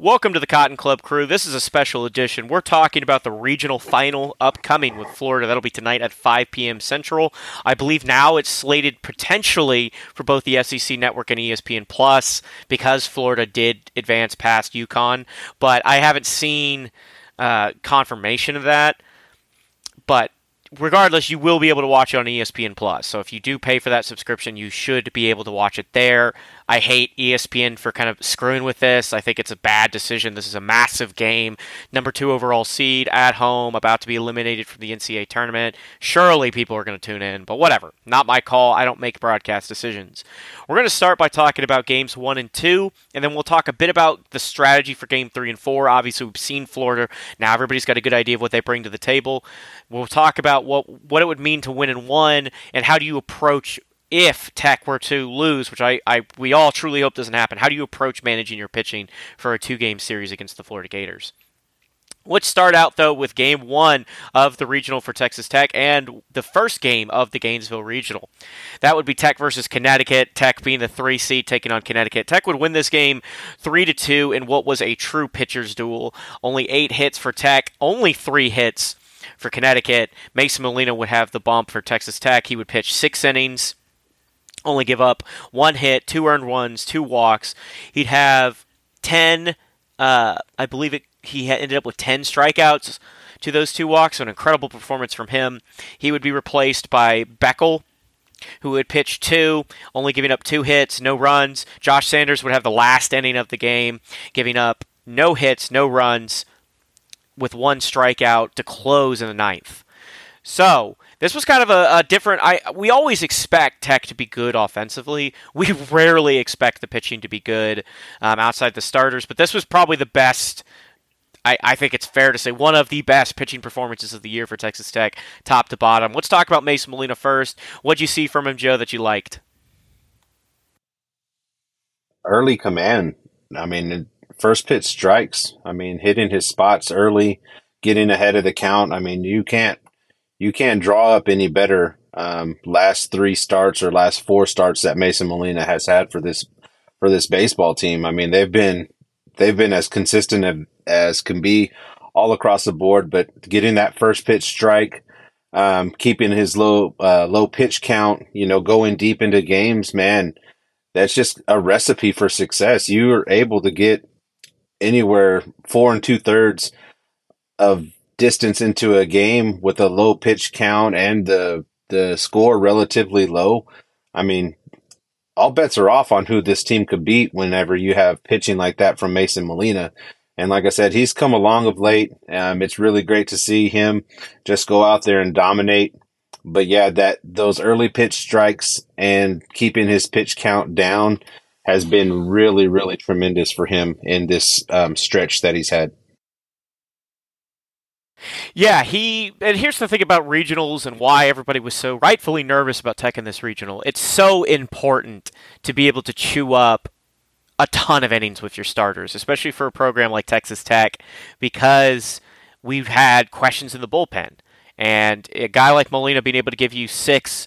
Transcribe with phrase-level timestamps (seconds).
[0.00, 1.26] Welcome to the Cotton Club crew.
[1.26, 2.46] This is a special edition.
[2.46, 5.48] We're talking about the regional final upcoming with Florida.
[5.48, 6.78] That'll be tonight at 5 p.m.
[6.78, 7.34] Central.
[7.64, 13.08] I believe now it's slated potentially for both the SEC Network and ESPN Plus because
[13.08, 15.26] Florida did advance past UConn,
[15.58, 16.92] but I haven't seen
[17.36, 19.02] uh, confirmation of that.
[20.06, 20.30] But
[20.78, 23.04] regardless, you will be able to watch it on ESPN Plus.
[23.04, 25.86] So if you do pay for that subscription, you should be able to watch it
[25.92, 26.34] there.
[26.68, 29.14] I hate ESPN for kind of screwing with this.
[29.14, 30.34] I think it's a bad decision.
[30.34, 31.56] This is a massive game.
[31.92, 35.76] Number two overall seed at home, about to be eliminated from the NCAA tournament.
[35.98, 37.94] Surely people are going to tune in, but whatever.
[38.04, 38.74] Not my call.
[38.74, 40.24] I don't make broadcast decisions.
[40.68, 43.66] We're going to start by talking about games one and two, and then we'll talk
[43.68, 45.88] a bit about the strategy for game three and four.
[45.88, 47.08] Obviously, we've seen Florida.
[47.38, 49.42] Now everybody's got a good idea of what they bring to the table.
[49.88, 53.06] We'll talk about what what it would mean to win in one, and how do
[53.06, 57.34] you approach if Tech were to lose, which I, I we all truly hope doesn't
[57.34, 60.64] happen, how do you approach managing your pitching for a two game series against the
[60.64, 61.32] Florida Gators?
[62.26, 66.42] Let's start out though with game one of the regional for Texas Tech and the
[66.42, 68.28] first game of the Gainesville regional.
[68.80, 70.34] That would be Tech versus Connecticut.
[70.34, 72.26] Tech being the three seed taking on Connecticut.
[72.26, 73.22] Tech would win this game
[73.56, 76.14] three to two in what was a true pitcher's duel.
[76.42, 78.96] Only eight hits for Tech, only three hits
[79.38, 80.10] for Connecticut.
[80.34, 82.48] Mason Molina would have the bump for Texas Tech.
[82.48, 83.74] He would pitch six innings,
[84.64, 87.54] only give up one hit, two earned runs, two walks.
[87.92, 88.64] He'd have
[89.02, 89.56] 10,
[89.98, 92.98] uh, I believe it, he ended up with 10 strikeouts
[93.40, 95.60] to those two walks, so an incredible performance from him.
[95.96, 97.82] He would be replaced by Beckel,
[98.60, 101.66] who would pitch two, only giving up two hits, no runs.
[101.80, 104.00] Josh Sanders would have the last inning of the game,
[104.32, 106.44] giving up no hits, no runs,
[107.36, 109.84] with one strikeout to close in the ninth.
[110.48, 112.40] So this was kind of a, a, different.
[112.42, 115.34] I we always expect Tech to be good offensively.
[115.52, 117.84] We rarely expect the pitching to be good
[118.22, 120.64] um, outside the starters, but this was probably the best.
[121.44, 124.30] I, I think it's fair to say one of the best pitching performances of the
[124.30, 126.14] year for Texas Tech, top to bottom.
[126.14, 127.60] Let's talk about Mason Molina first.
[127.82, 129.40] What'd you see from him, Joe, that you liked?
[132.24, 133.16] Early command.
[133.54, 134.06] I mean,
[134.38, 135.52] first pitch strikes.
[135.62, 137.42] I mean, hitting his spots early,
[137.82, 138.94] getting ahead of the count.
[138.94, 139.78] I mean, you can't
[140.38, 144.96] you can't draw up any better um, last three starts or last four starts that
[144.96, 146.44] Mason Molina has had for this
[146.98, 148.04] for this baseball team.
[148.04, 148.88] I mean, they've been
[149.36, 150.56] they've been as consistent as,
[150.86, 151.70] as can be
[152.14, 153.10] all across the board.
[153.10, 155.04] But getting that first pitch strike,
[155.52, 160.34] um, keeping his low uh, low pitch count, you know, going deep into games, man,
[160.94, 162.88] that's just a recipe for success.
[162.88, 164.08] You are able to get
[164.80, 166.72] anywhere four and two thirds
[167.58, 167.86] of
[168.18, 173.66] distance into a game with a low pitch count and the the score relatively low,
[174.12, 174.56] I mean,
[175.36, 178.76] all bets are off on who this team could beat whenever you have pitching like
[178.78, 179.92] that from Mason Molina.
[180.36, 182.12] And like I said, he's come along of late.
[182.28, 184.04] Um, it's really great to see him
[184.44, 185.94] just go out there and dominate.
[186.44, 191.20] But yeah, that those early pitch strikes and keeping his pitch count down
[191.64, 195.92] has been really, really tremendous for him in this um, stretch that he's had.
[198.54, 202.80] Yeah, he and here's the thing about regionals and why everybody was so rightfully nervous
[202.80, 203.82] about Tech in this regional.
[203.86, 205.30] It's so important
[205.62, 206.88] to be able to chew up
[207.58, 211.02] a ton of innings with your starters, especially for a program like Texas Tech,
[211.38, 212.20] because
[212.62, 214.34] we've had questions in the bullpen.
[214.76, 217.46] And a guy like Molina being able to give you six,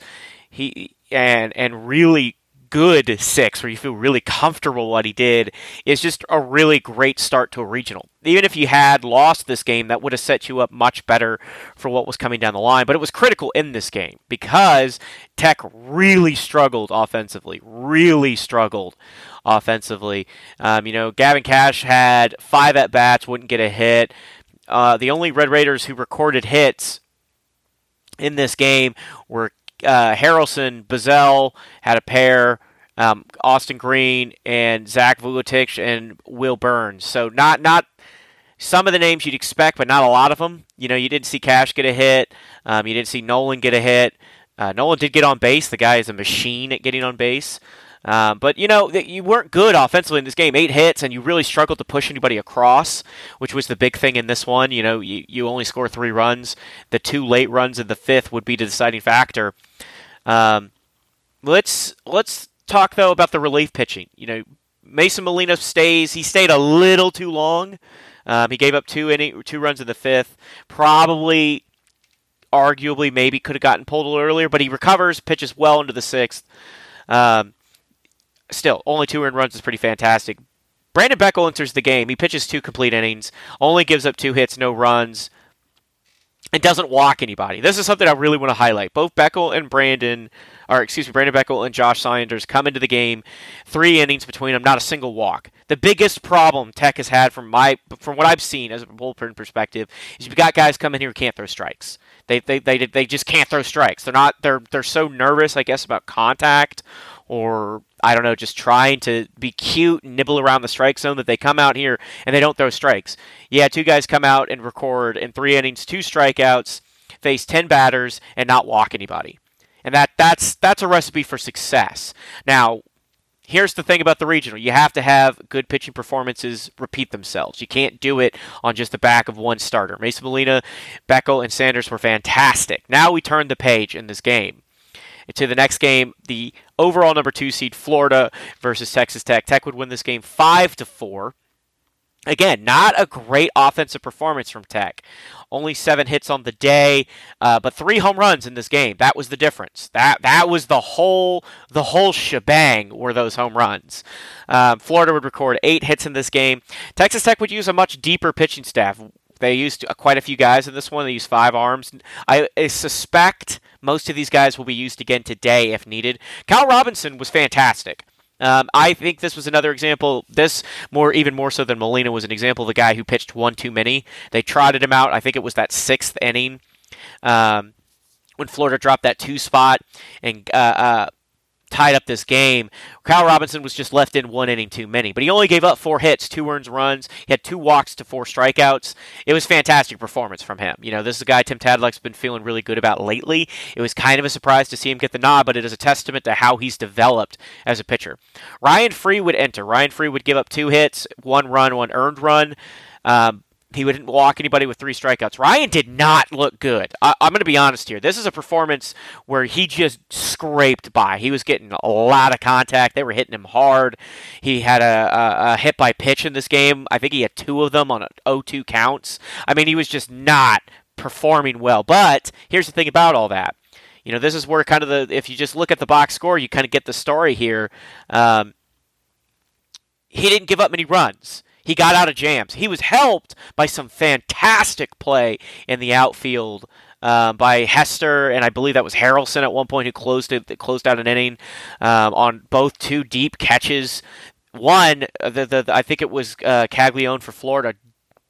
[0.50, 2.36] he and and really
[2.72, 5.54] good six where you feel really comfortable what he did
[5.86, 8.10] is just a really great start to a regional.
[8.24, 11.40] Even if you had lost this game, that would have set you up much better
[11.76, 12.86] for what was coming down the line.
[12.86, 15.00] But it was critical in this game because
[15.38, 18.96] Tech really struggled offensively, really struggled
[19.46, 20.26] offensively.
[20.60, 24.14] Um, you know, Gavin Kash had five at bats, wouldn't get a hit.
[24.68, 27.02] Uh, the only Red Raiders who recorded hits
[28.18, 28.96] in this game
[29.28, 29.52] were
[29.84, 32.60] uh, Harrelson, Bazzell had a pair.
[32.98, 37.06] Um, Austin Green and Zach Vuletich and Will Burns.
[37.06, 37.86] So not not
[38.58, 40.66] some of the names you'd expect, but not a lot of them.
[40.78, 42.34] You know, you didn't see Kash get a hit.
[42.66, 44.14] Um, you didn't see Nolen get a hit.
[44.58, 45.68] Uh, Nolen did get on base.
[45.70, 47.60] The guy is a machine at getting on base.
[48.04, 50.56] Um, but you know you weren't good offensively in this game.
[50.56, 53.04] Eight hits, and you really struggled to push anybody across,
[53.38, 54.72] which was the big thing in this one.
[54.72, 56.56] You know, you, you only score three runs.
[56.90, 59.54] The two late runs in the fifth would be the deciding factor.
[60.26, 60.72] Um,
[61.44, 64.10] let's let's talk though about the relief pitching.
[64.16, 64.44] You know,
[64.84, 66.14] Mason Molina stays.
[66.14, 67.78] He stayed a little too long.
[68.26, 70.38] Um, he gave up two inning, two runs in the fifth.
[70.68, 71.66] Probably,
[72.54, 75.94] arguably, maybe could have gotten pulled a little earlier, but he recovers, pitches well into
[75.94, 76.46] the sixth.
[77.10, 77.54] Um,
[78.52, 80.38] still, only two earned runs is pretty fantastic.
[80.94, 82.10] Brandon Beckel enters the game.
[82.10, 83.32] He pitches two complete innings,
[83.62, 85.30] only gives up two hits, no runs,
[86.52, 87.62] and doesn't walk anybody.
[87.62, 88.94] This is something I really want to highlight.
[88.94, 90.30] Both Beckel and Brandon,
[90.68, 93.24] or excuse me, Brandon Beckel and Josh Sanders come into the game,
[93.66, 95.50] three innings between them, not a single walk.
[95.70, 99.36] The biggest problem Tech has had from my from what I've seen as a bullpen
[99.36, 99.88] perspective
[100.20, 101.98] is you've got guys coming here who can't throw strikes.
[102.28, 104.04] They, they, they, they just can't throw strikes.
[104.04, 106.84] They're not they're they're so nervous, I guess, about contact
[107.30, 111.18] or I don't know, just trying to be cute and nibble around the strike zone
[111.18, 113.18] that they come out here and they don't throw strikes.
[113.50, 116.82] Yeah, two guys come out and record in three innings, two strikeouts,
[117.22, 119.40] face ten batters, and not walk anybody.
[119.84, 122.14] And that that's that's a recipe for success.
[122.46, 122.82] Now,
[123.46, 127.60] here's the thing about the regional you have to have good pitching performances repeat themselves
[127.60, 130.62] you can't do it on just the back of one starter mason molina
[131.10, 134.62] beckel and sanders were fantastic now we turn the page in this game
[135.36, 139.46] to the next game, the overall number two seed Florida versus Texas Tech.
[139.46, 141.36] Tech would win this game five to four.
[142.28, 145.02] Again, not a great offensive performance from Tech.
[145.52, 147.08] Only seven hits on the day,
[147.42, 148.98] uh, but three home runs in this game.
[149.00, 149.90] That was the difference.
[149.94, 154.04] That that was the whole the whole shebang were those home runs.
[154.48, 156.62] Um, Florida would record eight hits in this game.
[156.96, 159.02] Texas Tech would use a much deeper pitching staff.
[159.42, 161.06] They used quite a few guys in this one.
[161.06, 161.92] They used five arms.
[162.28, 166.20] I, suspect most of these guys will be used again today if needed.
[166.48, 168.06] Kyle Robinson was fantastic.
[168.40, 170.26] Um, I think this was another example.
[170.30, 173.36] This more, even more so than Molina, was an example of a guy who pitched
[173.36, 174.06] one too many.
[174.32, 175.14] They trotted him out.
[175.14, 176.60] I think it was that sixth inning
[177.22, 177.74] um,
[178.38, 179.82] when Florida dropped that two spot,
[180.24, 181.08] and uh, uh,
[181.72, 182.70] tied up this game.
[183.04, 185.78] Kyle Robinson was just left in one inning too many, but he only gave up
[185.78, 187.10] four hits, two earned runs.
[187.26, 188.94] He had two walks to four strikeouts.
[189.26, 190.76] It was fantastic performance from him.
[190.82, 193.48] You know, this is a guy Tim Tadlock's been feeling really good about lately.
[193.76, 195.74] It was kind of a surprise to see him get the nod, but it is
[195.74, 198.18] a testament to how he's developed as a pitcher.
[198.62, 199.66] Ryan Free would enter.
[199.66, 202.56] Ryan Free would give up two hits, one run, one earned run.
[203.04, 205.40] Um, he wouldn't walk anybody with three strikeouts.
[205.40, 206.94] Ryan did not look good.
[207.02, 208.00] I, am going to be honest here.
[208.00, 208.94] This is a performance
[209.26, 211.18] where he just scraped by.
[211.18, 212.96] He was getting a lot of contact.
[212.96, 213.98] They were hitting him hard.
[214.42, 216.88] He had a, a, a hit by pitch in this game.
[216.92, 219.20] I think he had two of them on 0-2 counts.
[219.48, 220.62] I mean, he was just not
[220.96, 221.84] performing well.
[221.84, 223.56] But here's the thing about all that.
[224.04, 226.14] You know, this is where kind of the if you just look at the box
[226.14, 227.70] score, you kind of get the story here.
[228.10, 228.56] Um,
[230.08, 231.44] he didn't give up many runs.
[231.72, 232.56] He got out of jams.
[232.56, 235.38] He was helped by some fantastic play
[235.70, 236.66] in the outfield
[237.02, 240.60] um, by Hester, and I believe that was Harrelson at one point who closed it,
[240.60, 241.38] closed out an inning
[241.80, 244.02] um, on both two deep catches.
[244.52, 247.76] One, the, the, the I think it was uh, Caglianone for Florida,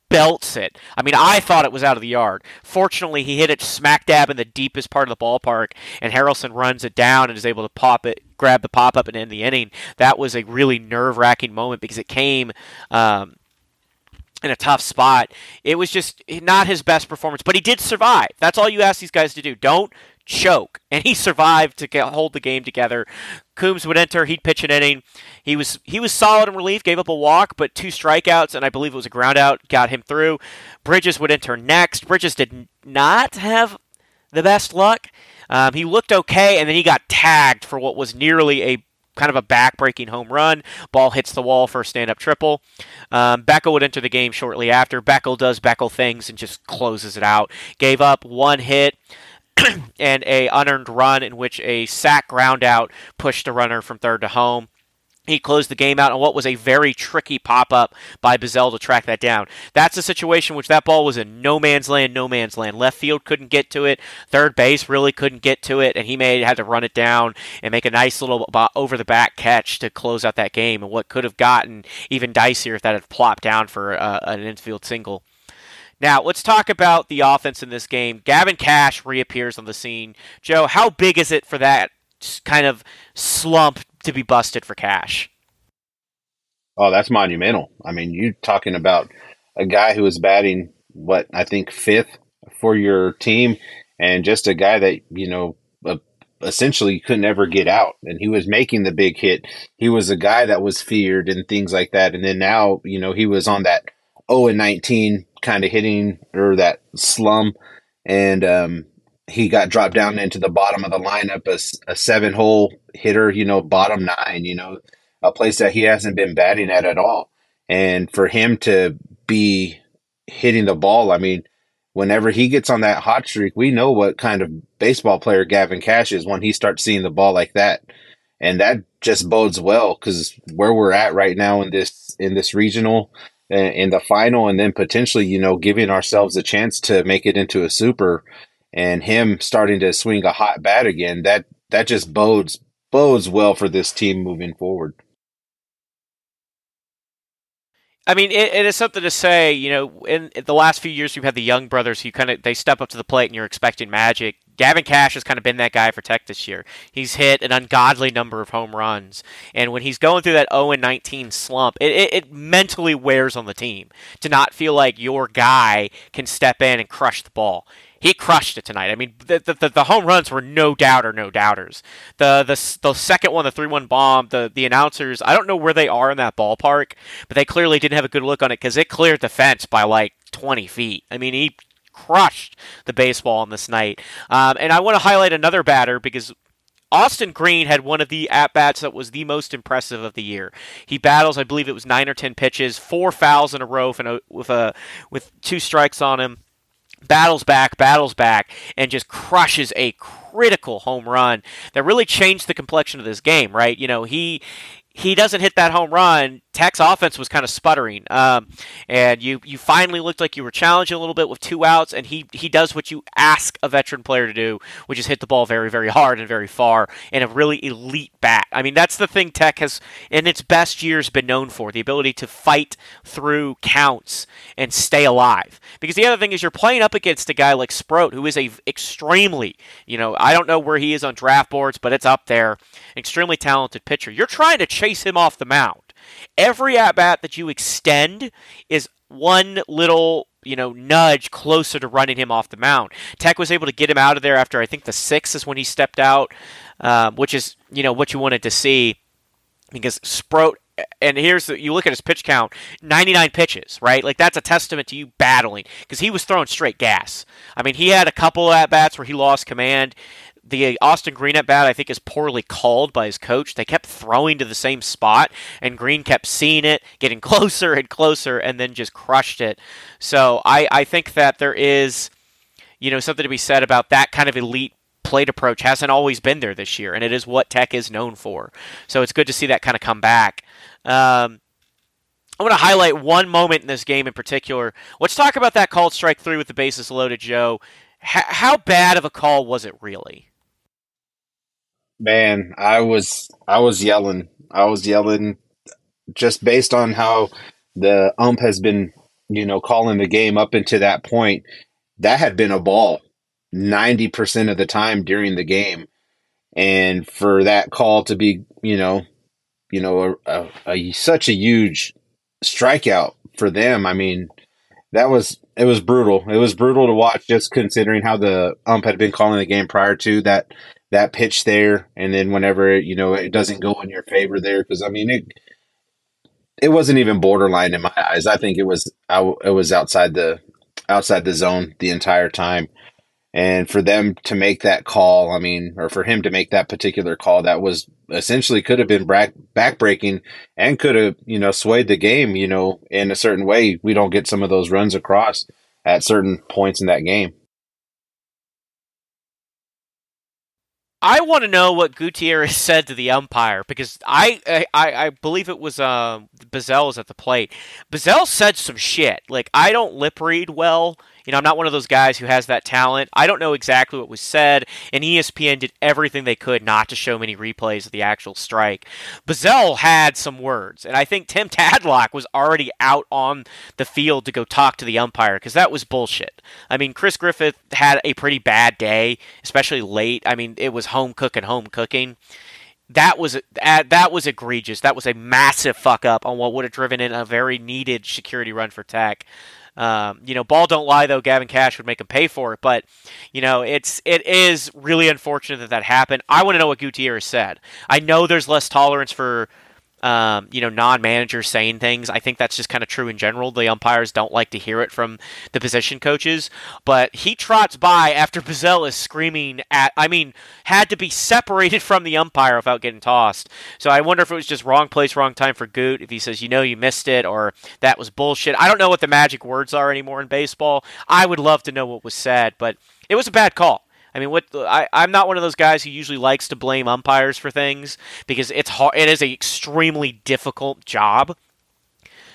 [0.08, 0.78] belts it.
[0.96, 2.44] I mean, I thought it was out of the yard.
[2.62, 6.54] Fortunately, he hit it smack dab in the deepest part of the ballpark, and Harrelson
[6.54, 9.32] runs it down and is able to pop it, grab the pop up, and end
[9.32, 9.72] the inning.
[9.98, 12.52] That was a really nerve wracking moment because it came.
[12.90, 13.36] Um,
[14.44, 15.32] in a tough spot.
[15.64, 18.30] It was just not his best performance, but he did survive.
[18.40, 19.54] That's all you ask these guys to do.
[19.54, 19.94] Don't
[20.26, 20.80] choke.
[20.92, 23.06] And he survived to get, hold the game together.
[23.56, 24.26] Coombs would enter.
[24.26, 25.04] He'd pitch an inning.
[25.42, 26.84] He was he was solid in relief.
[26.84, 29.62] Gave up a walk, but two strikeouts, and I believe it was a ground out,
[29.70, 30.40] got him through.
[30.84, 32.08] Bridges would enter next.
[32.08, 33.78] Bridges did not have
[34.32, 35.08] the best luck.
[35.52, 39.30] Um, he looked okay, and then he got tagged for what was nearly a kind
[39.30, 40.64] of a back-breaking home run.
[40.92, 42.62] Ball hits the wall for a stand-up triple.
[43.12, 45.02] Um, Beckel would enter the game shortly after.
[45.02, 47.52] Beckel does Beckel things and just closes it out.
[47.78, 48.98] Gave up one hit.
[50.00, 54.22] and a unearned run in which a sac ground out pushed the runner from third
[54.22, 54.70] to home.
[55.32, 58.72] He closed the game out on what was a very tricky pop up by Bazzell
[58.72, 59.48] to track that down.
[59.74, 62.78] That's a situation which that ball was in no man's land, no man's land.
[62.78, 64.00] Left field couldn't get to it.
[64.28, 67.34] Third base really couldn't get to it, and he made had to run it down
[67.64, 70.84] and make a nice little over the back catch to close out that game.
[70.84, 74.42] And what could have gotten even dicier if that had plopped down for uh, an
[74.42, 75.24] infield single.
[76.00, 78.22] Now, let's talk about the offense in this game.
[78.26, 80.16] Gavin Kash reappears on the scene.
[80.42, 81.92] Joe, how big is it for that
[82.44, 82.84] kind of
[83.14, 85.30] slump to be busted for Kash?
[86.78, 87.72] Oh, that's monumental.
[87.86, 89.12] I mean, you're talking about
[89.58, 92.18] a guy who was batting, what, I think fifth
[92.60, 93.58] for your team,
[94.00, 95.98] and just a guy that, you know, uh,
[96.42, 97.96] essentially couldn't ever get out.
[98.04, 99.46] And he was making the big hit.
[99.78, 102.16] He was a guy that was feared and things like that.
[102.16, 103.84] And then now, you know, he was on that
[104.32, 107.54] 0 and 19 kind of hitting or that slum,
[108.06, 108.86] and um,
[109.32, 113.30] he got dropped down into the bottom of the lineup, a, a seven hole hitter,
[113.32, 114.80] you know, bottom nine, you know,
[115.24, 117.32] a place that he hasn't been batting at at all.
[117.70, 118.98] And for him to
[119.28, 119.80] be
[120.28, 121.44] hitting the ball, I mean,
[121.94, 125.82] whenever he gets on that hot streak, we know what kind of baseball player Gavin
[125.82, 127.84] Kash is when he starts seeing the ball like that.
[128.40, 132.54] and that just bodes well because where we're at right now in this in this
[132.54, 133.12] regional
[133.52, 137.26] uh, in the final, and then potentially you know giving ourselves a chance to make
[137.26, 138.24] it into a super,
[138.74, 141.24] and him starting to swing a hot bat again.
[141.24, 142.60] That that just bodes
[142.92, 144.96] bodes well for this team moving forward.
[148.08, 149.54] I mean, it, it is something to say.
[149.54, 152.32] You know, in, in, the last few years, we've had the Jung brothers who kind
[152.32, 154.38] of they step up to the plate, and you're expecting magic.
[154.58, 156.66] Gavin Kash has kind of been that guy for Tech this year.
[156.92, 159.24] He's hit an ungodly number of home runs,
[159.54, 163.46] and when he's going through that 0 19 slump, it, it, it mentally wears on
[163.46, 167.68] the team to not feel like your guy can step in and crush the ball
[168.02, 168.90] he crushed it tonight.
[168.90, 171.84] I mean, the, the, the home runs were no doubter, no doubters.
[172.18, 175.56] The the the second one, the three one bomb, the the announcers, I don't know
[175.56, 176.94] where they are in that ballpark,
[177.28, 179.68] but they clearly didn't have a good look on it because it cleared the fence
[179.68, 181.04] by like 20 feet.
[181.12, 181.56] I mean, he
[181.94, 184.02] crushed the baseball on this night.
[184.32, 186.34] Um, and I want to highlight another batter because
[186.92, 190.24] Austin Green had one of the at bats that was the most impressive of the
[190.24, 190.52] year.
[190.88, 193.94] He battles, I believe it was nine or ten pitches, four fouls in a row
[194.00, 194.74] and with a
[195.12, 196.40] with two strikes on him
[197.08, 201.44] battles back, battles back, and just crushes a critical home run
[201.74, 203.78] that really changed the complexion of this game, right?
[203.78, 204.42] You know, he
[205.02, 208.50] he doesn't hit that home run, Tech's offense was kind of sputtering, um,
[208.90, 211.94] and you you finally looked like you were challenging a little bit with two outs,
[211.94, 215.22] and he he does what you ask a veteran player to do, which is hit
[215.22, 218.46] the ball very very hard and very far in a really elite bat.
[218.52, 219.80] I mean that's the thing Tech has
[220.10, 224.28] in its best years been known for the ability to fight through counts
[224.58, 225.58] and stay alive.
[225.80, 228.36] Because the other thing is you're playing up against a guy like Sproat, who is
[228.36, 229.56] a extremely
[229.86, 232.58] you know I don't know where he is on draft boards, but it's up there,
[232.98, 234.12] extremely talented pitcher.
[234.12, 235.94] You're trying to chase him off the mound.
[236.38, 238.32] Every at bat that you extend
[238.70, 242.92] is one little you know, nudge closer to running him off the mound.
[243.20, 245.46] Tech was able to get him out of there after I think the sixth is
[245.46, 246.34] when he stepped out,
[246.80, 248.98] um, which is you know what you wanted to see
[249.72, 250.58] because Sproat.
[251.00, 254.04] And here's the, you look at his pitch count 99 pitches, right?
[254.04, 257.24] Like that's a testament to you battling because he was throwing straight gas.
[257.56, 259.94] I mean, he had a couple at bats where he lost command
[260.52, 263.56] the Austin Green at bat, I think, is poorly called by his coach.
[263.56, 265.32] They kept throwing to the same spot,
[265.62, 269.60] and Green kept seeing it, getting closer and closer, and then just crushed it.
[270.00, 272.10] So I, I think that there is,
[272.80, 276.20] you know, something to be said about that kind of elite plate approach hasn't always
[276.20, 278.52] been there this year, and it is what Tech is known for.
[278.88, 280.44] So it's good to see that kind of come back.
[280.86, 281.42] Um,
[282.40, 284.74] I want to highlight one moment in this game in particular.
[285.00, 287.60] Let's talk about that called strike three with the bases loaded, Joe.
[288.00, 290.31] How bad of a call was it really?
[292.02, 294.28] Man, I was I was yelling.
[294.50, 295.38] I was yelling
[296.16, 297.30] just based on how
[297.76, 298.92] the ump has been,
[299.30, 301.44] you know, calling the game up into that point.
[302.00, 303.02] That had been a ball
[303.54, 305.86] 90% of the time during the game.
[306.56, 309.04] And for that call to be, you know,
[309.72, 311.94] you know, a, a, a such a huge
[312.44, 313.86] strikeout for them.
[313.86, 314.30] I mean,
[314.92, 316.26] that was it was brutal.
[316.28, 319.68] It was brutal to watch just considering how the ump had been calling the game
[319.68, 320.52] prior to that
[320.92, 324.64] that pitch there, and then whenever you know it doesn't go in your favor there,
[324.64, 325.26] because I mean it,
[326.62, 328.28] it wasn't even borderline in my eyes.
[328.28, 330.40] I think it was it was outside the
[330.90, 332.68] outside the zone the entire time.
[333.34, 336.68] And for them to make that call, I mean, or for him to make that
[336.68, 340.22] particular call, that was essentially could have been back backbreaking
[340.58, 343.80] and could have, you know, swayed the game, you know, in a certain way.
[343.82, 345.46] We don't get some of those runs across
[345.86, 347.34] at certain points in that game.
[351.02, 355.50] I want to know what Gutierrez said to the umpire because I I, I believe
[355.50, 357.52] it was uh, Bazzell was at the plate.
[357.92, 359.22] Bazzell said some shit.
[359.30, 362.26] Like I don't lip read well, you know, I'm not one of those guys who
[362.26, 363.10] has that talent.
[363.14, 366.96] I don't know exactly what was said, and ESPN did everything they could not to
[366.96, 368.88] show many replays of the actual strike.
[369.28, 373.46] Bazzell had some words, and I think Tim Tadlock was already out on
[373.78, 376.42] the field to go talk to the umpire because that was bullshit.
[376.70, 380.24] I mean, Chris Griffith had a pretty bad day, especially late.
[380.26, 382.18] I mean, it was home cooking, home cooking
[382.94, 384.82] that was that was egregious.
[384.82, 388.06] That was a massive fuck up on what would have driven in a very needed
[388.06, 389.26] security run for Tech.
[389.78, 391.22] Um, you know, ball don't lie though.
[391.22, 392.84] Gavin Kash would make him pay for it, but
[393.32, 396.24] you know, it's it is really unfortunate that that happened.
[396.28, 397.60] I want to know what Gutierrez said.
[397.90, 399.48] I know there's less tolerance for
[400.02, 402.10] um, you know, non-managers saying things.
[402.10, 403.52] I think that's just kind of true in general.
[403.52, 405.20] The umpires don't like to hear it from
[405.52, 406.50] the position coaches.
[406.86, 409.94] But he trots by after Bazzell is screaming at.
[409.96, 410.34] I mean,
[410.66, 413.50] had to be separated from the umpire without getting tossed.
[413.78, 416.02] So I wonder if it was just wrong place, wrong time for Goot.
[416.02, 418.56] If he says, you know, you missed it, or that was bullshit.
[418.60, 420.84] I don't know what the magic words are anymore in baseball.
[421.08, 422.78] I would love to know what was said, but
[423.10, 423.86] it was a bad call.
[424.14, 426.88] I mean, what I, I'm not one of those guys who usually likes to blame
[426.88, 428.96] umpires for things because it's hard.
[428.96, 431.36] It is an extremely difficult job.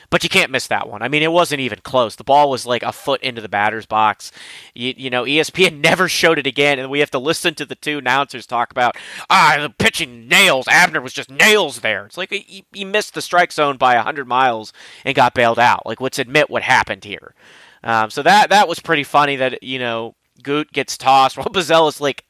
[0.09, 1.03] But you can't miss that one.
[1.03, 2.15] I mean, it wasn't even close.
[2.15, 4.31] The ball was like a foot into the batter's box.
[4.75, 7.75] You, you know, ESPN never showed it again, and we have to listen to the
[7.75, 8.97] two announcers talk about
[9.29, 10.69] ah the pitching nails.
[10.69, 12.07] Abner was just nails there.
[12.07, 14.73] It's like he, he missed the strike zone by hundred miles
[15.05, 15.85] and got bailed out.
[15.85, 17.35] Like, let's admit what happened here.
[17.83, 19.37] Um, so that that was pretty funny.
[19.37, 22.25] That you know Goot gets tossed while Bazzell like,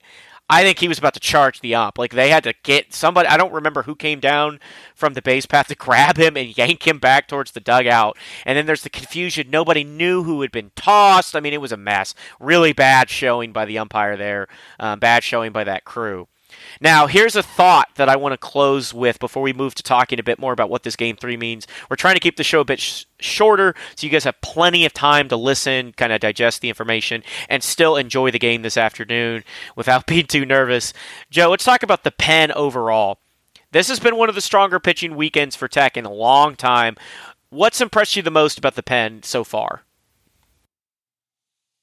[0.49, 1.99] I think he was about to charge the ump.
[1.99, 3.29] Like they had to get somebody.
[3.29, 4.61] I don't remember who came down
[4.95, 8.17] from the base path to grab him and yank him back towards the dugout.
[8.45, 9.51] And then there's the confusion.
[9.51, 11.35] Nobody knew who had been tossed.
[11.35, 12.15] I mean, it was a mess.
[12.39, 14.47] Really bad showing by the umpire there.
[14.79, 16.29] Um, bad showing by that crew.
[16.81, 20.19] Now, here's a thought that I want to close with before we move to talking
[20.19, 21.67] a bit more about what this game three means.
[21.89, 24.85] We're trying to keep the show a bit sh- shorter so you guys have plenty
[24.85, 28.77] of time to listen, kind of digest the information, and still enjoy the game this
[28.77, 30.93] afternoon without being too nervous.
[31.31, 33.19] Joe, let's talk about the pen overall.
[33.73, 36.97] This has been one of the stronger pitching weekends for Tech in a long time.
[37.51, 39.83] What's impressed you the most about the pen so far?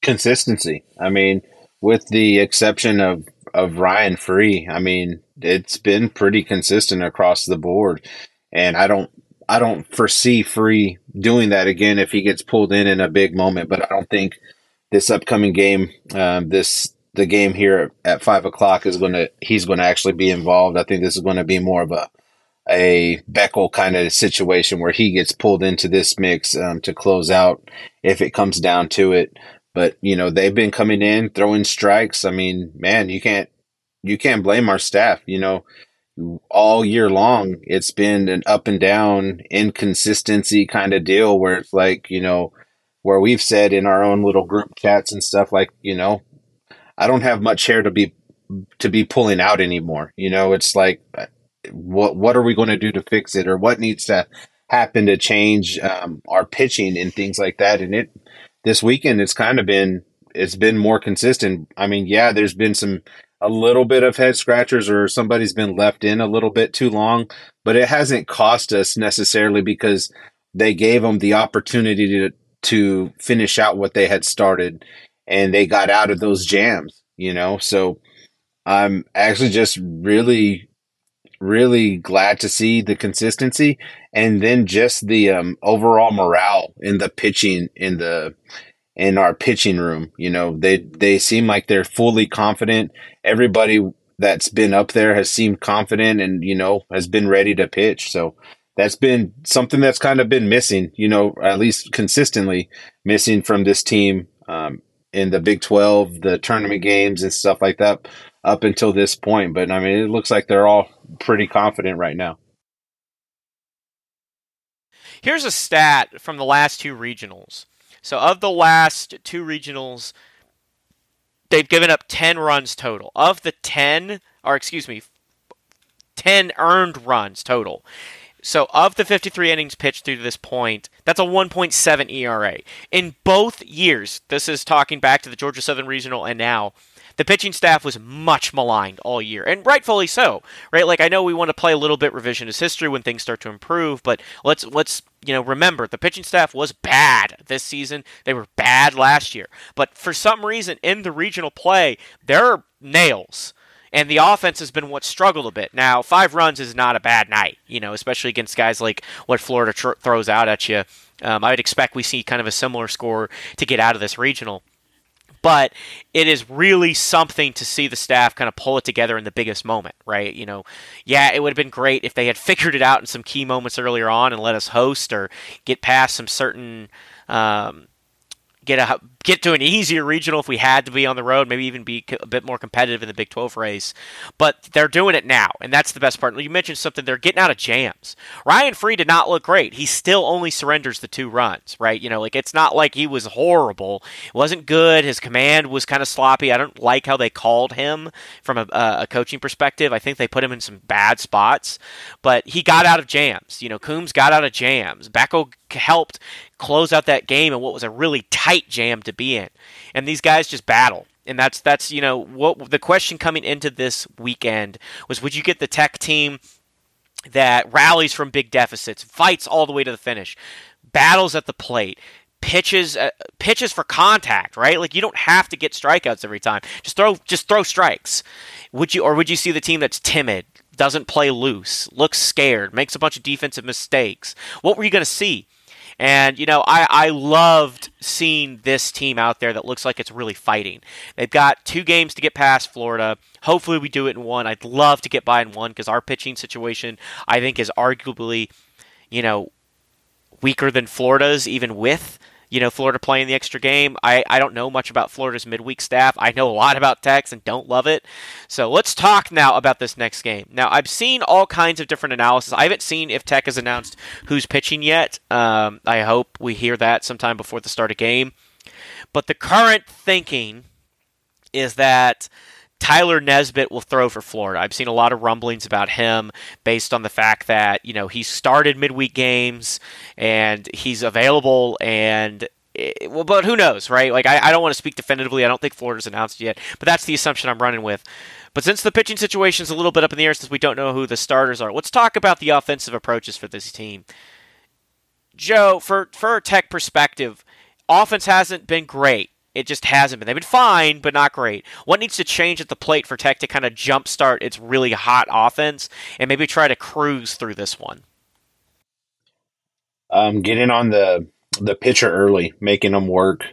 [0.02, 0.84] Consistency.
[1.00, 1.42] I mean,
[1.82, 7.58] with the exception of of Ryan Free, I mean, it's been pretty consistent across the
[7.58, 8.08] board,
[8.52, 9.10] and I don't
[9.48, 13.36] I don't foresee Free doing that again if he gets pulled in in a big
[13.36, 13.70] moment.
[13.70, 14.40] But I don't think
[14.92, 19.66] this upcoming game, um, this the game here at five o'clock is going to he's
[19.66, 20.78] going to actually be involved.
[20.78, 22.10] I think this is going to be more of a
[22.70, 27.30] a Beckel kind of situation where he gets pulled into this mix um, to close
[27.30, 27.70] out
[28.04, 29.38] if it comes down to it.
[29.74, 32.26] But you know they've been coming in throwing strikes.
[32.26, 33.50] I mean, man, you can't
[34.04, 35.22] you can't blame our staff.
[35.26, 35.66] You know,
[36.50, 41.74] all year long it's been an up and down inconsistency kind of deal where it's
[41.74, 42.54] like you know
[43.02, 46.22] where we've said in our own little group chats and stuff like you know
[46.98, 48.14] I don't have much hair to be
[48.80, 50.14] to be pulling out anymore.
[50.16, 51.02] You know, it's like
[51.72, 54.28] what what are we going to do to fix it or what needs to
[54.70, 58.10] happen to change um, our pitching and things like that and it
[58.64, 60.04] this weekend it's kind of been
[60.36, 61.72] it's been more consistent.
[61.78, 63.02] I mean, yeah, there's been some
[63.42, 66.90] a little bit of head scratchers or somebody's been left in a little bit too
[66.90, 67.30] long,
[67.66, 70.12] but it hasn't cost us necessarily because
[70.54, 72.32] they gave them the opportunity to
[72.64, 74.86] to finish out what they had started
[75.28, 77.58] and they got out of those jams, you know.
[77.58, 78.00] So
[78.66, 80.70] I'm actually just really
[81.44, 83.78] really glad to see the consistency
[84.14, 88.34] and then just the um, overall morale in the pitching in the
[88.96, 90.12] in our pitching room.
[90.18, 92.92] You know, they they seem like they're fully confident.
[93.24, 93.82] Everybody
[94.20, 98.12] that's been up there has seemed confident and you know has been ready to pitch.
[98.12, 98.36] So
[98.78, 100.92] that's been something that's kind of been missing.
[100.96, 102.70] You know, at least consistently
[103.04, 107.80] missing from this team um, in the Big Twelve, the tournament games and stuff like
[107.80, 108.08] that
[108.44, 109.54] up until this point.
[109.54, 112.38] But I mean, it looks like they're all pretty confident right now.
[115.22, 117.66] Here's a stat from the last two regionals.
[118.02, 120.12] So, of the last two regionals,
[121.50, 123.12] they've given up 10 runs total.
[123.16, 125.02] Of the 10, or excuse me,
[126.18, 127.86] 10 earned runs total.
[128.42, 132.58] So, of the 53 innings pitched through to this point, that's a 1.7 ERA.
[132.92, 136.74] In both years, this is talking back to the Georgia Southern Regional and now,
[137.18, 140.88] the pitching staff was much maligned all year, and rightfully so, right?
[140.88, 143.40] Like I know we want to play a little bit revisionist history when things start
[143.42, 148.04] to improve, but let's let's you know remember the pitching staff was bad this season.
[148.26, 153.54] They were bad last year, but for some reason in the regional play, they're nails
[153.94, 155.72] and the offense has been what struggled a bit.
[155.74, 159.40] Now, five runs is not a bad night, you know, especially against guys like what
[159.40, 160.84] Florida tr- throws out at you.
[161.22, 164.02] Um, I would expect we see kind of a similar score to get out of
[164.02, 164.64] this regional
[165.44, 165.74] but
[166.14, 169.32] it is really something to see the staff kind of pull it together in the
[169.32, 170.34] biggest moment, right?
[170.34, 170.64] You know,
[171.06, 173.46] yeah, it would have been great if they had figured it out in some key
[173.46, 175.30] moments earlier on and let us host or
[175.66, 176.88] get past some certain
[177.28, 177.88] um,
[178.66, 181.48] get a get to an easier regional if we had to be on the road,
[181.48, 183.94] maybe even be a bit more competitive in the Big 12 race.
[184.38, 186.38] But they're doing it now, and that's the best part.
[186.40, 188.16] You mentioned something; they're getting out of jams.
[188.46, 189.76] Ryan Free did not look great.
[189.76, 192.00] He still only surrenders the two runs, right?
[192.00, 194.04] You know, like it's not like he was horrible.
[194.28, 195.06] It wasn't good.
[195.06, 196.52] His command was kind of sloppy.
[196.52, 198.10] I don't like how they called him
[198.42, 199.94] from a, a coaching perspective.
[199.94, 201.80] I think they put him in some bad spots,
[202.22, 203.62] but he got out of jams.
[203.62, 205.10] You know, Coombs got out of jams.
[205.10, 206.20] Beckel helped
[206.58, 209.50] close out that game and what was a really tight jam to be in.
[209.94, 211.08] And these guys just battle.
[211.26, 215.44] And that's that's you know what the question coming into this weekend was would you
[215.44, 216.40] get the tech team
[217.32, 220.36] that rallies from big deficits, fights all the way to the finish,
[220.92, 221.98] battles at the plate,
[222.42, 223.10] pitches uh,
[223.40, 224.80] pitches for contact, right?
[224.80, 226.62] Like you don't have to get strikeouts every time.
[226.84, 228.22] Just throw just throw strikes.
[228.74, 232.74] Would you or would you see the team that's timid, doesn't play loose, looks scared,
[232.74, 234.36] makes a bunch of defensive mistakes?
[234.62, 235.48] What were you going to see?
[236.00, 240.12] And, you know, I, I loved seeing this team out there that looks like it's
[240.12, 240.82] really fighting.
[241.16, 243.18] They've got two games to get past Florida.
[243.44, 244.48] Hopefully, we do it in one.
[244.48, 248.50] I'd love to get by in one because our pitching situation, I think, is arguably,
[249.10, 249.52] you know,
[250.42, 252.20] weaker than Florida's, even with
[252.54, 253.98] you know, Florida playing the extra game.
[254.04, 256.16] I, I don't know much about Florida's midweek staff.
[256.20, 258.06] I know a lot about Tech's and don't love it.
[258.48, 260.46] So let's talk now about this next game.
[260.52, 262.54] Now, I've seen all kinds of different analysis.
[262.54, 263.96] I haven't seen if Tech has announced
[264.28, 265.18] who's pitching yet.
[265.32, 268.34] Um, I hope we hear that sometime before the start of game.
[269.14, 270.66] But the current thinking
[271.54, 272.30] is that
[272.84, 274.60] Tyler Nesbitt will throw for Florida.
[274.60, 276.32] I've seen a lot of rumblings about him
[276.66, 279.80] based on the fact that, you know, he started midweek games
[280.18, 284.12] and he's available and it, well, but who knows, right?
[284.12, 285.46] Like, I, I don't want to speak definitively.
[285.46, 288.04] I don't think Florida's announced yet, but that's the assumption I'm running with.
[288.54, 290.60] But since the pitching situation is a little bit up in the air, since we
[290.60, 294.04] don't know who the starters are, let's talk about the offensive approaches for this team.
[295.38, 297.46] Joe, for for a tech perspective,
[297.88, 299.30] offense hasn't been great.
[299.54, 300.26] It just hasn't been.
[300.26, 301.66] They've been fine, but not great.
[301.86, 304.94] What needs to change at the plate for Tech to kind of jumpstart its really
[304.94, 305.90] hot offense
[306.20, 308.02] and maybe try to cruise through this one?
[310.10, 311.28] Um, getting on the
[311.60, 313.46] the pitcher early, making them work,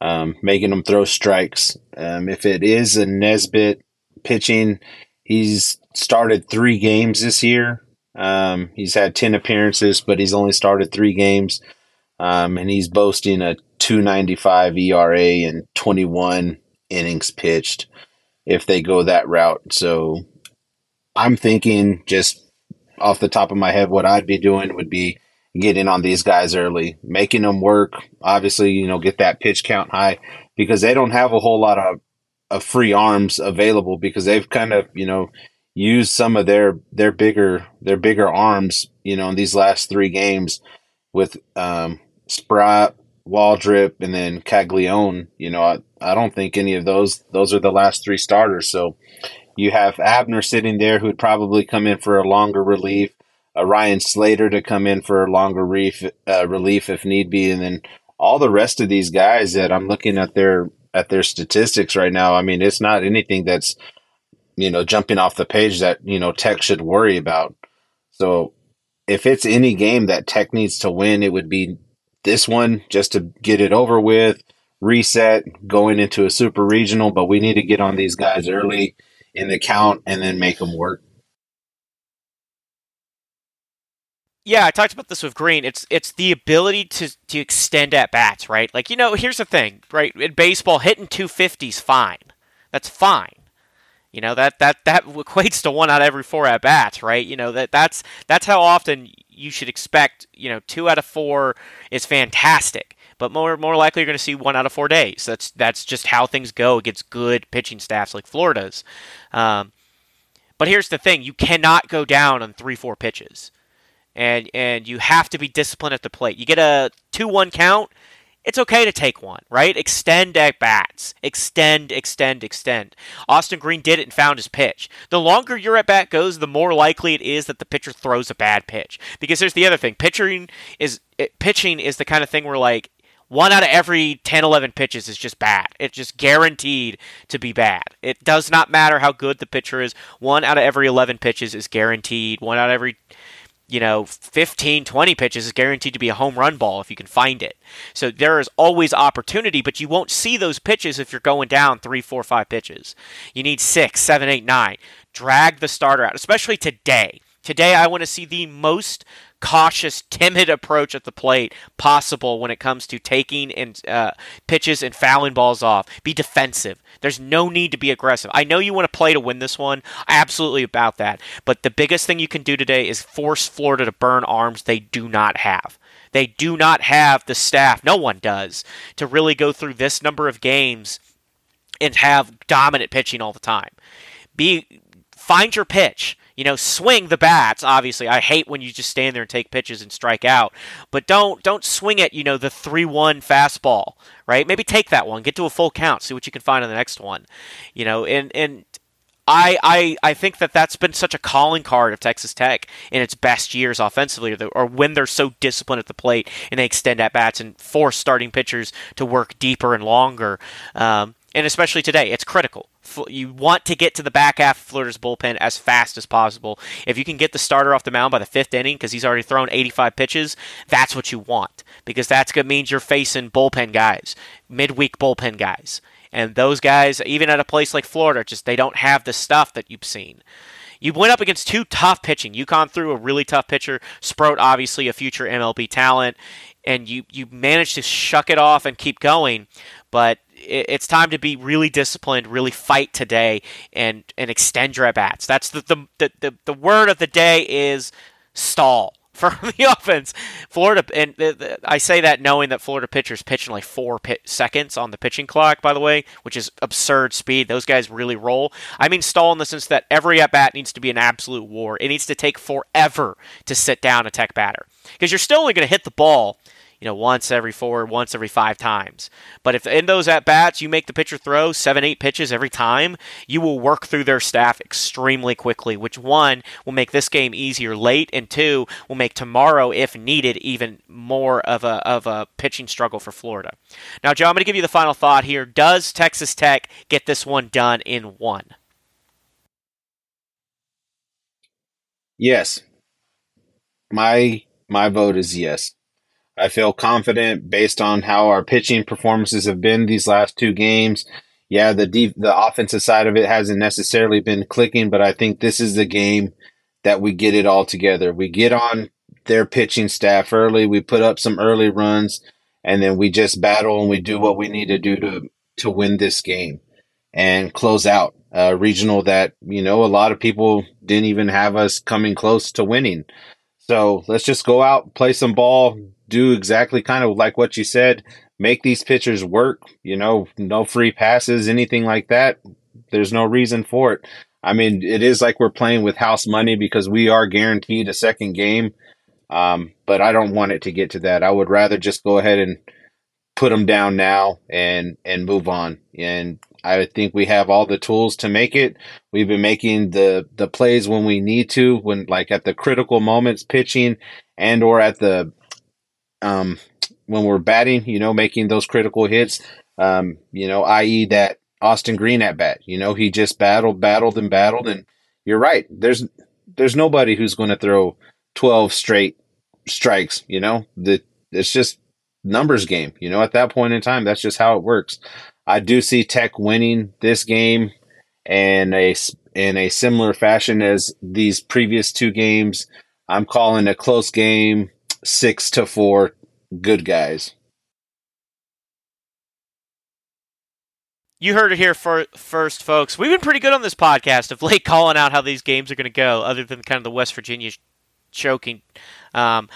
[0.00, 1.76] um, making them throw strikes.
[1.96, 3.82] Um, if it is a Nesbitt
[4.22, 4.80] pitching,
[5.22, 7.82] he's started three games this year.
[8.14, 11.60] Um, he's had 10 appearances, but he's only started three games.
[12.18, 16.58] Um, and he's boasting a 295 ERA and 21
[16.88, 17.86] innings pitched
[18.44, 19.72] if they go that route.
[19.72, 20.24] So
[21.14, 22.42] I'm thinking just
[22.98, 25.18] off the top of my head, what I'd be doing would be
[25.58, 27.94] getting on these guys early, making them work.
[28.22, 30.18] Obviously, you know, get that pitch count high
[30.56, 32.00] because they don't have a whole lot of,
[32.50, 35.30] of free arms available because they've kind of, you know,
[35.74, 40.08] used some of their, their bigger, their bigger arms, you know, in these last three
[40.08, 40.60] games
[41.12, 45.28] with, um, Sproat, Waldrep, and then Caglianone.
[45.38, 48.68] You know, I, I don't think any of those those are the last three starters.
[48.68, 48.96] So
[49.56, 53.12] you have Abner sitting there who'd probably come in for a longer relief,
[53.54, 57.50] a Ryan Slater to come in for a longer relief, uh, relief if need be,
[57.50, 57.82] and then
[58.18, 62.12] all the rest of these guys that I'm looking at their at their statistics right
[62.12, 62.34] now.
[62.34, 63.76] I mean, it's not anything that's
[64.56, 67.54] you know jumping off the page that you know Tech should worry about.
[68.12, 68.52] So
[69.06, 71.78] if it's any game that Tech needs to win, it would be
[72.26, 74.42] this one just to get it over with,
[74.82, 78.94] reset, going into a super regional, but we need to get on these guys early
[79.34, 81.02] in the count and then make them work.
[84.44, 85.64] Yeah, I talked about this with Green.
[85.64, 88.72] It's it's the ability to to extend at bats, right?
[88.72, 90.14] Like you know, here's the thing, right?
[90.14, 92.18] In baseball, hitting 250s fine.
[92.70, 93.45] That's fine.
[94.16, 97.24] You know that that that equates to one out of every four at bats, right?
[97.24, 101.04] You know that that's that's how often you should expect, you know, two out of
[101.04, 101.54] four
[101.90, 105.24] is fantastic, but more more likely you're going to see one out of four days.
[105.26, 108.82] That's that's just how things go against good pitching staffs like Florida's.
[109.32, 109.72] Um,
[110.58, 113.52] but here's the thing: you cannot go down on three four pitches,
[114.14, 116.38] and and you have to be disciplined at the plate.
[116.38, 117.90] You get a two one count
[118.46, 119.76] it's okay to take one, right?
[119.76, 121.14] Extend at bats.
[121.20, 122.94] Extend, extend, extend.
[123.28, 124.88] Austin Green did it and found his pitch.
[125.10, 128.30] The longer your at bat goes, the more likely it is that the pitcher throws
[128.30, 129.00] a bad pitch.
[129.18, 129.96] Because there's the other thing.
[129.96, 132.90] Pitching is it, pitching is the kind of thing where like
[133.28, 135.66] one out of every 10, 11 pitches is just bad.
[135.80, 137.82] It's just guaranteed to be bad.
[138.00, 139.94] It does not matter how good the pitcher is.
[140.20, 142.40] One out of every 11 pitches is guaranteed.
[142.40, 142.96] One out of every
[143.68, 146.96] you know, 15, 20 pitches is guaranteed to be a home run ball if you
[146.96, 147.56] can find it.
[147.94, 151.80] So there is always opportunity, but you won't see those pitches if you're going down
[151.80, 152.94] three, four, five pitches.
[153.34, 154.76] You need six, seven, eight, nine.
[155.12, 157.20] Drag the starter out, especially today.
[157.42, 159.04] Today, I want to see the most
[159.40, 164.12] cautious, timid approach at the plate possible when it comes to taking and uh,
[164.46, 165.86] pitches and fouling balls off.
[166.02, 166.82] Be defensive.
[167.00, 168.30] There's no need to be aggressive.
[168.34, 169.82] I know you want to play to win this one.
[170.08, 171.20] Absolutely about that.
[171.44, 174.78] But the biggest thing you can do today is force Florida to burn arms they
[174.78, 175.78] do not have.
[176.12, 178.64] They do not have the staff, no one does,
[178.96, 180.98] to really go through this number of games
[181.80, 183.70] and have dominant pitching all the time.
[184.34, 184.80] Be
[185.14, 187.64] find your pitch you know, swing the bats.
[187.64, 190.52] Obviously, I hate when you just stand there and take pitches and strike out.
[190.90, 193.92] But don't don't swing at you know the three one fastball,
[194.26, 194.46] right?
[194.46, 196.70] Maybe take that one, get to a full count, see what you can find on
[196.70, 197.26] the next one.
[197.74, 198.64] You know, and and
[199.28, 203.02] I, I, I think that that's been such a calling card of Texas Tech in
[203.02, 206.58] its best years offensively, or, the, or when they're so disciplined at the plate and
[206.58, 210.38] they extend at bats and force starting pitchers to work deeper and longer.
[210.76, 212.70] Um, and especially today, it's critical.
[213.08, 216.58] You want to get to the back half of Florida's bullpen as fast as possible.
[216.86, 219.04] If you can get the starter off the mound by the fifth inning because he's
[219.04, 220.34] already thrown 85 pitches,
[220.66, 224.16] that's what you want because that's going to mean you're facing bullpen guys,
[224.48, 225.82] midweek bullpen guys.
[226.10, 229.52] And those guys, even at a place like Florida, just they don't have the stuff
[229.52, 230.22] that you've seen.
[230.80, 232.32] You went up against two tough pitching.
[232.32, 233.80] UConn threw a really tough pitcher.
[234.00, 236.16] Sproat, obviously a future MLB talent,
[236.64, 239.46] and you you managed to shuck it off and keep going.
[239.90, 244.94] But it's time to be really disciplined, really fight today, and and extend your at
[244.94, 245.26] bats.
[245.26, 247.92] That's the the, the the word of the day is
[248.34, 250.12] stall for the offense.
[250.50, 251.14] Florida, and
[251.64, 255.62] I say that knowing that Florida pitchers pitching like four seconds on the pitching clock,
[255.62, 257.48] by the way, which is absurd speed.
[257.48, 258.52] Those guys really roll.
[258.78, 261.44] I mean, stall in the sense that every at bat needs to be an absolute
[261.44, 261.78] war.
[261.80, 265.54] It needs to take forever to sit down a tech batter because you're still only
[265.54, 266.38] going to hit the ball
[266.80, 269.10] you know, once every four, once every five times.
[269.42, 272.50] But if in those at bats you make the pitcher throw seven, eight pitches every
[272.50, 277.34] time, you will work through their staff extremely quickly, which one will make this game
[277.34, 282.26] easier late, and two will make tomorrow, if needed, even more of a of a
[282.36, 283.52] pitching struggle for Florida.
[284.04, 285.46] Now, John, I'm going to give you the final thought here.
[285.46, 288.54] Does Texas Tech get this one done in one?
[292.18, 292.62] Yes.
[293.92, 295.74] My my vote is yes.
[296.38, 301.06] I feel confident based on how our pitching performances have been these last two games.
[301.48, 305.40] Yeah, the deep, the offensive side of it hasn't necessarily been clicking, but I think
[305.40, 306.34] this is the game
[306.84, 308.12] that we get it all together.
[308.12, 308.90] We get on
[309.26, 312.20] their pitching staff early, we put up some early runs,
[312.64, 315.22] and then we just battle and we do what we need to do to
[315.58, 316.60] to win this game
[317.14, 321.56] and close out a regional that you know a lot of people didn't even have
[321.56, 323.04] us coming close to winning.
[323.58, 327.64] So let's just go out, play some ball, do exactly kind of like what you
[327.64, 328.04] said,
[328.38, 332.38] make these pitchers work, you know, no free passes, anything like that.
[332.90, 334.06] There's no reason for it.
[334.42, 337.94] I mean, it is like we're playing with house money because we are guaranteed a
[337.94, 338.74] second game.
[339.28, 341.24] Um, but I don't want it to get to that.
[341.24, 342.58] I would rather just go ahead and
[343.34, 345.78] put them down now and and move on.
[345.96, 348.76] And I think we have all the tools to make it.
[349.12, 353.00] We've been making the the plays when we need to, when like at the critical
[353.00, 353.96] moments, pitching
[354.36, 355.32] and or at the
[356.22, 356.58] um,
[357.06, 359.40] when we're batting, you know, making those critical hits,
[359.78, 361.06] um, you know, i.e.
[361.06, 364.68] that Austin Green at bat, you know, he just battled, battled and battled.
[364.68, 364.86] And
[365.24, 365.66] you're right.
[365.70, 366.04] There's,
[366.56, 367.96] there's nobody who's going to throw
[368.34, 369.16] 12 straight
[369.66, 371.02] strikes, you know, the,
[371.32, 371.78] it's just
[372.24, 374.98] numbers game, you know, at that point in time, that's just how it works.
[375.46, 377.70] I do see Tech winning this game
[378.24, 378.94] and a,
[379.34, 382.66] in a similar fashion as these previous two games.
[383.08, 384.70] I'm calling a close game
[385.06, 386.14] six to four
[386.60, 387.34] good guys.
[391.18, 392.98] You heard it here for, first, folks.
[392.98, 395.74] We've been pretty good on this podcast of late calling out how these games are
[395.74, 397.50] going to go, other than kind of the West Virginia
[398.10, 398.60] choking.
[399.14, 399.48] Um,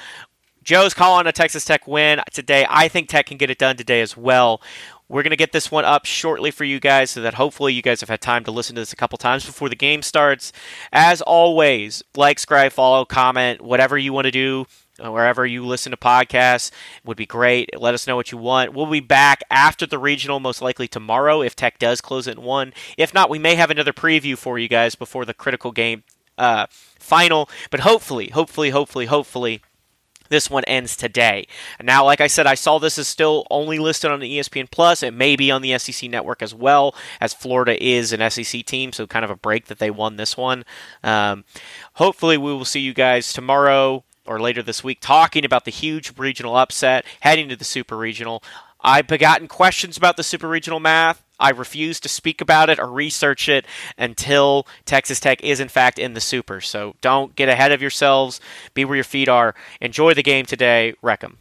[0.63, 2.67] Joe's calling a Texas Tech win today.
[2.69, 4.63] I think Tech can get it done today as well.
[5.09, 7.83] We're going to get this one up shortly for you guys so that hopefully you
[7.83, 10.53] guys have had time to listen to this a couple times before the game starts.
[10.93, 14.67] As always, like, subscribe, follow, comment, whatever you want to do
[15.01, 16.71] wherever you listen to podcasts
[17.05, 17.71] would be great.
[17.79, 18.75] Let us know what you want.
[18.75, 22.45] We'll be back after the regional, most likely tomorrow, if Tech does close it in
[22.45, 22.73] one.
[22.97, 26.05] If not, we may have another preview for you guys before the critical game
[26.39, 27.49] uh, final.
[27.71, 29.63] But hopefully, hopefully, hopefully, hopefully.
[30.29, 31.49] This one ends today.
[31.83, 35.03] Now, like I said, I saw this is still only listed on the ESPN Plus.
[35.03, 38.93] It may be on the SEC network as well, as Florida is an SEC team,
[38.93, 40.65] so kind of a break that they won this one.
[41.03, 41.45] Um,
[41.95, 46.16] hopefully, we will see you guys tomorrow or later this week talking about the huge
[46.16, 48.43] regional upset heading to the super regional.
[48.81, 51.23] I've begotten questions about the super regional math.
[51.40, 53.66] I refuse to speak about it or research it
[53.99, 56.61] until Texas Tech is, in fact, in the super.
[56.61, 58.40] So don't get ahead of yourselves.
[58.73, 59.55] Be where your feet are.
[59.81, 60.95] Enjoy the game today.
[61.03, 61.38] Wreck 'em.